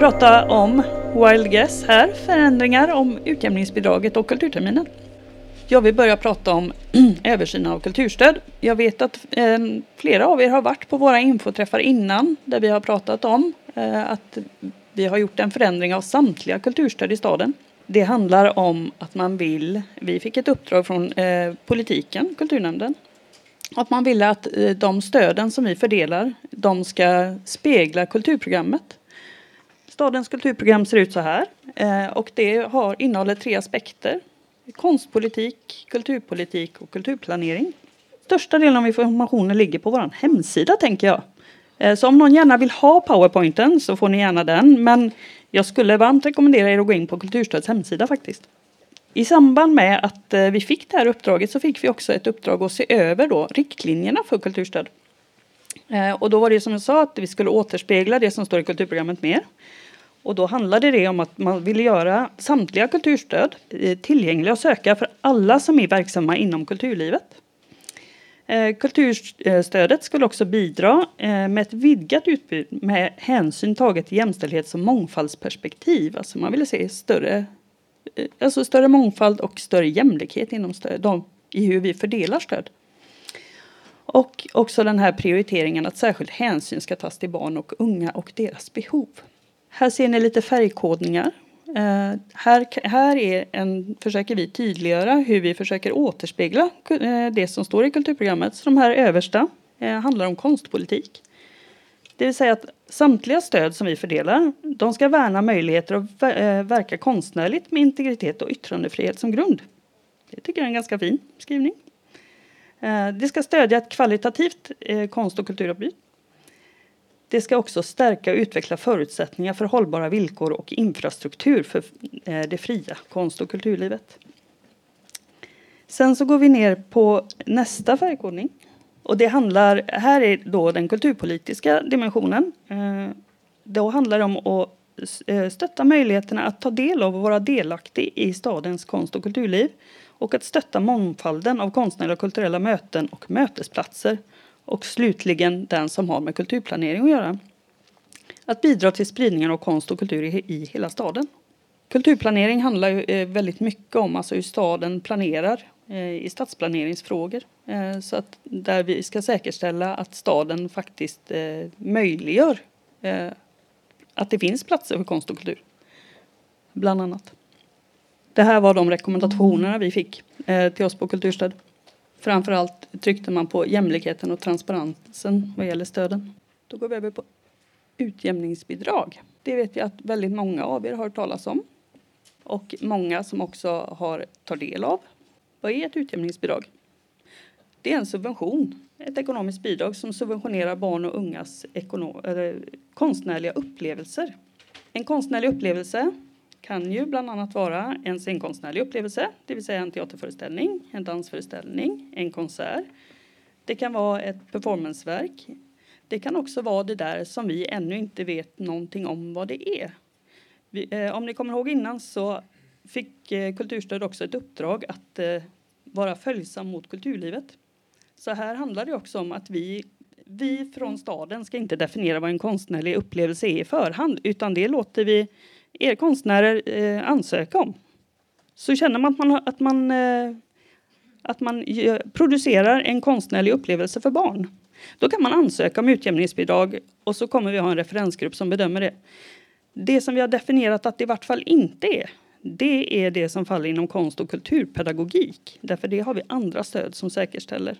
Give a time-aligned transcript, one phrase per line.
[0.00, 0.82] ska prata om
[1.14, 4.86] Wild Guess här, förändringar om utjämningsbidraget och kulturterminen.
[5.68, 6.72] Jag vill börja prata om
[7.24, 8.40] översynen av kulturstöd.
[8.60, 9.58] Jag vet att eh,
[9.96, 14.10] flera av er har varit på våra infoträffar innan där vi har pratat om eh,
[14.10, 14.38] att
[14.92, 17.52] vi har gjort en förändring av samtliga kulturstöd i staden.
[17.86, 22.94] Det handlar om att man vill, vi fick ett uppdrag från eh, politiken, kulturnämnden,
[23.76, 28.96] att man ville att eh, de stöden som vi fördelar, de ska spegla kulturprogrammet.
[29.90, 34.20] Stadens kulturprogram ser ut så här eh, och det har, innehåller tre aspekter.
[34.76, 37.72] Konstpolitik, kulturpolitik och kulturplanering.
[38.24, 41.22] Största delen av informationen ligger på vår hemsida tänker jag.
[41.78, 44.84] Eh, så om någon gärna vill ha powerpointen så får ni gärna den.
[44.84, 45.10] Men
[45.50, 48.42] jag skulle varmt rekommendera er att gå in på Kulturstöds hemsida faktiskt.
[49.14, 52.26] I samband med att eh, vi fick det här uppdraget så fick vi också ett
[52.26, 54.88] uppdrag att se över då riktlinjerna för kulturstöd.
[56.18, 58.64] Och då var det som jag sa att vi skulle återspegla det som står i
[58.64, 59.40] kulturprogrammet mer.
[60.22, 64.96] Och då handlade det om att man ville göra samtliga kulturstöd eh, tillgängliga att söka
[64.96, 67.34] för alla som är verksamma inom kulturlivet.
[68.46, 74.74] Eh, kulturstödet skulle också bidra eh, med ett vidgat utbud med hänsyn taget till jämställdhets
[74.74, 76.18] och mångfaldsperspektiv.
[76.18, 77.46] Alltså man ville se större
[78.38, 82.70] alltså större mångfald och större jämlikhet inom stöd, de, i hur vi fördelar stöd.
[84.06, 88.32] Och också den här prioriteringen att särskild hänsyn ska tas till barn och unga och
[88.34, 89.08] deras behov.
[89.70, 91.30] Här ser ni lite färgkodningar.
[91.76, 97.64] Eh, här här är en, försöker vi tydliggöra hur vi försöker återspegla eh, det som
[97.64, 98.54] står i kulturprogrammet.
[98.54, 101.22] Så de här översta eh, handlar om konstpolitik.
[102.16, 106.62] Det vill säga att samtliga stöd som vi fördelar, de ska värna möjligheter att eh,
[106.62, 109.62] verka konstnärligt med integritet och yttrandefrihet som grund.
[110.30, 111.72] Det tycker jag är en ganska fin skrivning.
[112.80, 115.94] Eh, det ska stödja ett kvalitativt eh, konst och kulturutbud.
[117.30, 121.82] Det ska också stärka och utveckla förutsättningar för hållbara villkor och infrastruktur för
[122.24, 124.18] eh, det fria konst och kulturlivet.
[125.86, 128.48] Sen så går vi ner på nästa färgkodning
[129.02, 132.52] och det handlar, här är då den kulturpolitiska dimensionen.
[132.68, 133.16] Eh,
[133.64, 134.68] då handlar det om att
[135.26, 139.68] eh, stötta möjligheterna att ta del av och vara delaktig i stadens konst och kulturliv
[140.06, 144.18] och att stötta mångfalden av konstnärliga och kulturella möten och mötesplatser
[144.70, 147.38] och slutligen den som har med kulturplanering att göra.
[148.44, 151.26] Att bidra till spridningen av konst och kultur i hela staden.
[151.88, 157.42] Kulturplanering handlar ju eh, väldigt mycket om alltså hur staden planerar eh, i stadsplaneringsfrågor.
[157.66, 161.32] Eh, så att där vi ska säkerställa att staden faktiskt
[161.76, 162.58] möjliggör
[164.14, 165.62] att det finns platser för konst och kultur.
[166.72, 167.32] Bland annat.
[168.32, 170.22] Det här var de rekommendationerna vi fick
[170.74, 171.52] till oss på kulturstöd.
[172.20, 176.34] Framförallt tryckte man på jämlikheten och transparensen vad gäller stöden.
[176.66, 177.22] Då går vi över på
[177.96, 179.22] utjämningsbidrag.
[179.42, 181.62] Det vet jag att väldigt många av er har hört talas om.
[182.42, 183.68] Och många som också
[183.98, 185.00] har tagit del av.
[185.60, 186.64] Vad är ett utjämningsbidrag?
[187.82, 191.66] Det är en subvention, ett ekonomiskt bidrag som subventionerar barn och ungas
[192.94, 194.36] konstnärliga upplevelser.
[194.92, 196.12] En konstnärlig upplevelse
[196.60, 202.12] kan ju bland annat vara en scenkonstnärlig upplevelse, det vill säga en teaterföreställning, en dansföreställning,
[202.16, 202.84] en konsert.
[203.64, 205.46] Det kan vara ett performanceverk.
[206.08, 209.68] Det kan också vara det där som vi ännu inte vet någonting om vad det
[209.82, 209.90] är.
[210.70, 212.42] Vi, eh, om ni kommer ihåg innan så
[212.88, 215.42] fick eh, Kulturstöd också ett uppdrag att eh,
[215.84, 217.44] vara följsam mot kulturlivet.
[218.16, 219.84] Så här handlar det också om att vi,
[220.24, 224.68] vi från staden ska inte definiera vad en konstnärlig upplevelse är i förhand utan det
[224.68, 225.28] låter vi
[225.72, 227.74] er konstnärer eh, ansöka om.
[228.54, 230.36] Så känner man att man, att man, eh,
[231.22, 231.64] att man
[232.12, 234.48] producerar en konstnärlig upplevelse för barn
[234.98, 238.80] då kan man ansöka om utjämningsbidrag och så kommer vi ha en referensgrupp som bedömer
[238.80, 238.94] det.
[239.72, 242.10] Det som vi har definierat att det i vart fall inte är
[242.42, 245.58] det är det som faller inom konst och kulturpedagogik.
[245.60, 247.76] Därför det har vi andra stöd som säkerställer.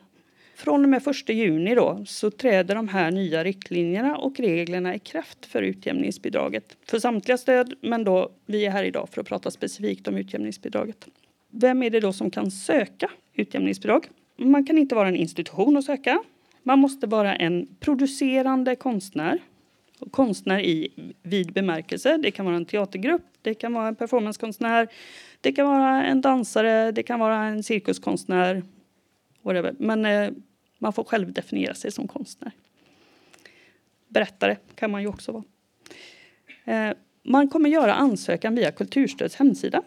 [0.55, 4.99] Från och med 1 juni då, så träder de här nya riktlinjerna och reglerna i
[4.99, 6.77] kraft för utjämningsbidraget.
[6.87, 11.09] För samtliga stöd, men då, vi är här idag för att prata specifikt om utjämningsbidraget.
[11.51, 14.07] Vem är det då som kan söka utjämningsbidrag?
[14.37, 16.23] Man kan inte vara en institution och söka.
[16.63, 19.39] Man måste vara en producerande konstnär.
[20.11, 20.89] Konstnär i
[21.23, 22.17] vid bemärkelse.
[22.17, 24.89] Det kan vara en teatergrupp, det kan vara en performancekonstnär,
[25.41, 28.63] det kan vara en dansare, det kan vara en cirkuskonstnär.
[29.43, 29.75] Whatever.
[29.79, 30.31] Men eh,
[30.79, 32.53] man får själv definiera sig som konstnär.
[34.09, 35.45] Berättare kan man ju också vara.
[36.65, 39.83] Eh, man kommer göra ansökan via Kulturstöds hemsida.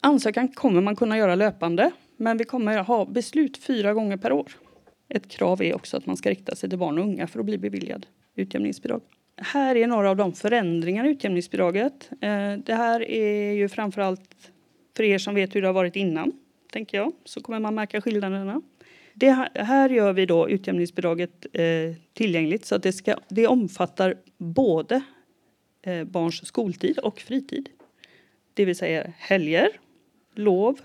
[0.00, 4.52] Ansökan kommer man kunna göra löpande, men vi kommer ha beslut fyra gånger per år.
[5.08, 7.46] Ett krav är också att man ska rikta sig till barn och unga för att
[7.46, 9.00] bli beviljad utjämningsbidrag.
[9.36, 12.10] här är några av de förändringar i utjämningsbidraget.
[12.20, 14.50] Eh, det här är ju framförallt
[14.96, 16.32] för er som vet hur det har varit innan,
[16.76, 18.62] tänker jag, så kommer man märka skillnaderna.
[19.14, 25.02] Det här gör vi då utjämningsbidraget eh, tillgängligt så att det, ska, det omfattar både
[25.82, 27.68] eh, barns skoltid och fritid.
[28.54, 29.68] Det vill säga helger,
[30.34, 30.80] lov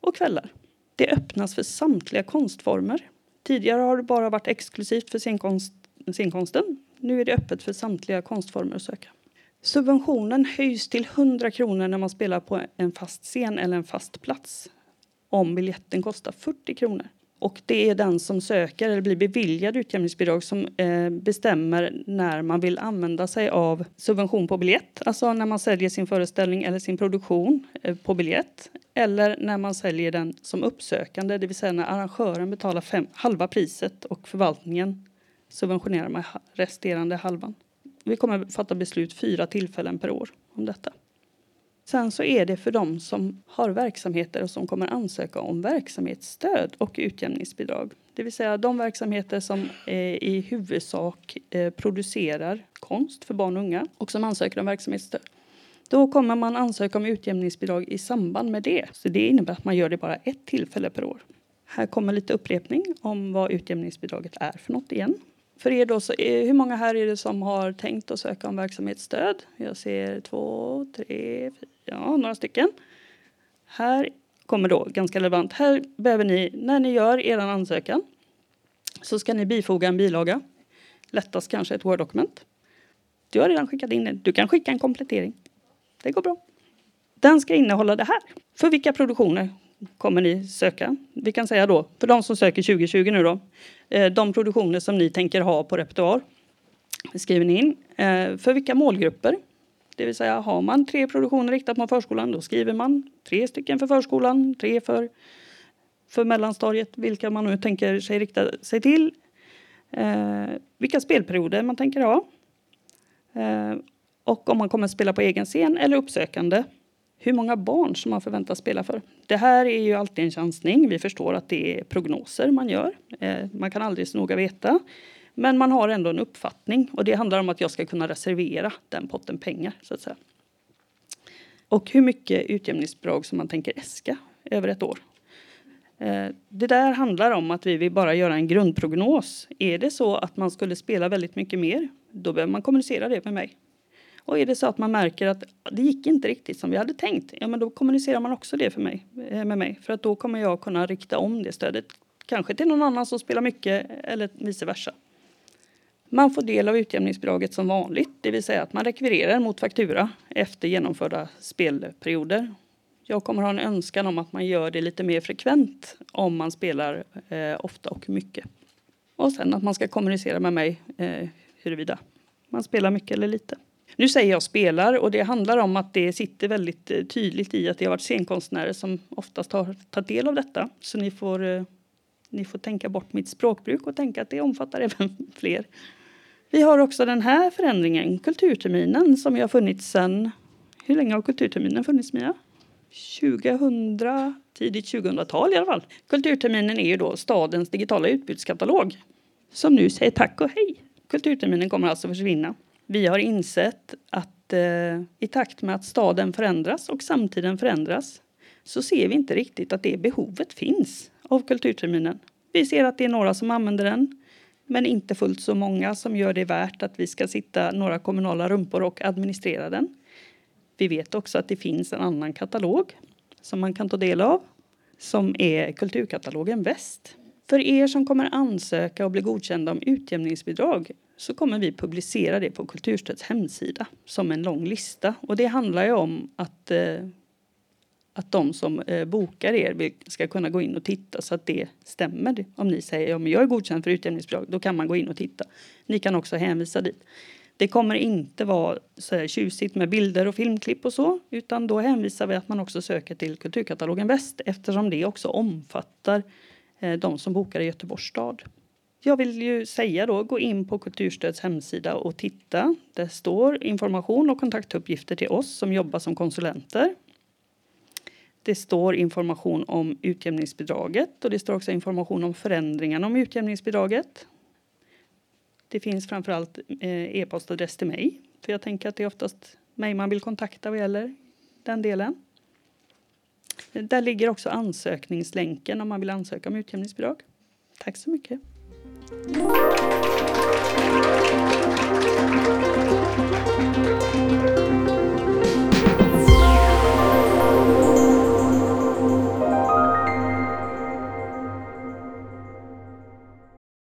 [0.00, 0.52] och kvällar.
[0.96, 3.00] Det öppnas för samtliga konstformer.
[3.42, 5.72] Tidigare har det bara varit exklusivt för scenkonst,
[6.12, 6.84] scenkonsten.
[6.98, 9.08] Nu är det öppet för samtliga konstformer att söka.
[9.62, 14.20] Subventionen höjs till 100 kronor när man spelar på en fast scen eller en fast
[14.20, 14.70] plats
[15.34, 17.08] om biljetten kostar 40 kronor.
[17.38, 22.60] Och det är den som söker eller blir beviljad utjämningsbidrag som eh, bestämmer när man
[22.60, 26.96] vill använda sig av subvention på biljett, alltså när man säljer sin föreställning eller sin
[26.96, 31.84] produktion eh, på biljett, eller när man säljer den som uppsökande, det vill säga när
[31.84, 35.06] arrangören betalar fem, halva priset och förvaltningen
[35.48, 37.54] subventionerar med resterande halvan.
[38.04, 40.92] Vi kommer fatta beslut fyra tillfällen per år om detta.
[41.84, 46.74] Sen så är det för dem som har verksamheter och som kommer ansöka om verksamhetsstöd
[46.78, 47.92] och utjämningsbidrag.
[48.14, 53.62] Det vill säga de verksamheter som eh, i huvudsak eh, producerar konst för barn och
[53.62, 55.20] unga och som ansöker om verksamhetsstöd.
[55.88, 58.84] Då kommer man ansöka om utjämningsbidrag i samband med det.
[58.92, 61.24] Så det innebär att man gör det bara ett tillfälle per år.
[61.64, 65.14] Här kommer lite upprepning om vad utjämningsbidraget är för något igen.
[65.56, 68.48] För er då, så är, hur många här är det som har tänkt att söka
[68.48, 69.42] om verksamhetsstöd?
[69.56, 72.72] Jag ser två, tre, fyra, ja, några stycken.
[73.66, 74.08] Här
[74.46, 75.52] kommer då ganska relevant.
[75.52, 78.02] Här behöver ni, när ni gör er ansökan,
[79.02, 80.40] så ska ni bifoga en bilaga.
[81.10, 82.44] Lättast kanske ett Word-dokument.
[83.30, 85.32] Du har redan skickat in den, Du kan skicka en komplettering.
[86.02, 86.36] Det går bra.
[87.14, 88.18] Den ska innehålla det här.
[88.54, 89.48] För vilka produktioner
[89.98, 90.96] kommer ni söka?
[91.12, 93.38] Vi kan säga då, för de som söker 2020 nu då,
[93.88, 96.20] eh, de produktioner som ni tänker ha på repertoar
[97.14, 97.76] skriver ni in.
[97.96, 99.36] Eh, för vilka målgrupper?
[99.96, 103.78] Det vill säga har man tre produktioner riktat mot förskolan då skriver man tre stycken
[103.78, 105.08] för förskolan, tre för,
[106.08, 109.14] för mellanstadiet, vilka man nu tänker sig rikta sig till.
[109.90, 110.46] Eh,
[110.78, 112.24] vilka spelperioder man tänker ha.
[114.24, 116.64] Och om man kommer spela på egen scen eller uppsökande.
[117.24, 119.02] Hur många barn som man förväntas spela för.
[119.26, 120.88] Det här är ju alltid en chansning.
[120.88, 122.92] Vi förstår att det är prognoser man gör.
[123.20, 124.78] Eh, man kan aldrig så noga veta.
[125.34, 128.72] Men man har ändå en uppfattning och det handlar om att jag ska kunna reservera
[128.88, 130.16] den potten pengar så att säga.
[131.68, 134.98] Och hur mycket utjämningsbidrag som man tänker äska över ett år.
[135.98, 139.48] Eh, det där handlar om att vi vill bara göra en grundprognos.
[139.58, 143.24] Är det så att man skulle spela väldigt mycket mer, då behöver man kommunicera det
[143.24, 143.56] med mig.
[144.24, 146.94] Och är det så att man märker att det gick inte riktigt som vi hade
[146.94, 149.78] tänkt, ja men då kommunicerar man också det för mig, eh, med mig.
[149.82, 151.84] För att då kommer jag kunna rikta om det stödet.
[152.26, 154.94] Kanske till någon annan som spelar mycket eller vice versa.
[156.08, 160.10] Man får del av utjämningsbidraget som vanligt, det vill säga att man rekvirerar mot faktura
[160.28, 162.54] efter genomförda spelperioder.
[163.02, 166.50] Jag kommer ha en önskan om att man gör det lite mer frekvent om man
[166.50, 168.44] spelar eh, ofta och mycket.
[169.16, 171.28] Och sen att man ska kommunicera med mig eh,
[171.62, 171.98] huruvida
[172.48, 173.56] man spelar mycket eller lite.
[173.96, 177.68] Nu säger jag spelar och det handlar om att det sitter väldigt eh, tydligt i
[177.68, 180.68] att det har varit scenkonstnärer som oftast har tagit del av detta.
[180.80, 181.62] Så ni får, eh,
[182.30, 185.64] ni får tänka bort mitt språkbruk och tänka att det omfattar även fler.
[186.50, 190.30] Vi har också den här förändringen, kulturterminen, som har funnits sedan...
[190.86, 192.34] Hur länge har kulturterminen funnits, Mia?
[193.20, 193.98] 2000,
[194.52, 195.82] tidigt 2000-tal i alla fall.
[196.06, 198.96] Kulturterminen är ju då stadens digitala utbudskatalog
[199.52, 200.84] som nu säger tack och hej.
[201.08, 202.54] Kulturterminen kommer alltså försvinna.
[202.86, 208.22] Vi har insett att eh, i takt med att staden förändras och samtiden förändras
[208.64, 212.18] så ser vi inte riktigt att det behovet finns av kulturterminen.
[212.52, 214.22] Vi ser att det är några som använder den
[214.66, 218.48] men inte fullt så många som gör det värt att vi ska sitta några kommunala
[218.48, 219.96] rumpor och administrera den.
[220.76, 222.92] Vi vet också att det finns en annan katalog
[223.40, 224.40] som man kan ta del av
[224.98, 227.16] som är Kulturkatalogen Väst.
[227.50, 232.50] För er som kommer ansöka och bli godkända om utjämningsbidrag så kommer vi publicera det
[232.50, 235.14] på Kulturstöds hemsida som en lång lista.
[235.20, 237.06] Och det handlar ju om att eh,
[238.16, 241.68] att de som eh, bokar er ska kunna gå in och titta så att det
[241.84, 242.44] stämmer.
[242.56, 245.08] Om ni säger att ja, jag är godkänd för utjämningsbidrag, då kan man gå in
[245.08, 245.44] och titta.
[245.86, 247.04] Ni kan också hänvisa dit.
[247.56, 251.80] Det kommer inte vara så här tjusigt med bilder och filmklipp och så, utan då
[251.80, 256.22] hänvisar vi att man också söker till Kulturkatalogen Väst eftersom det också omfattar
[256.78, 258.42] eh, de som bokar i Göteborgs stad.
[259.06, 262.76] Jag vill ju säga då, gå in på Kulturstöds hemsida och titta.
[262.92, 266.94] Där står information och kontaktuppgifter till oss som jobbar som konsulenter
[268.44, 274.26] det står information om utjämningsbidraget och det står också information om förändringarna om utjämningsbidraget.
[275.68, 278.20] Det finns framförallt eh, e-postadress till mig.
[278.44, 281.14] För jag tänker att det är oftast mig man vill kontakta vad gäller
[281.62, 282.14] den delen.
[283.72, 287.16] Där ligger också ansökningslänken om man vill ansöka om utjämningsbidrag.
[287.78, 288.40] Tack så mycket.
[289.10, 289.83] Música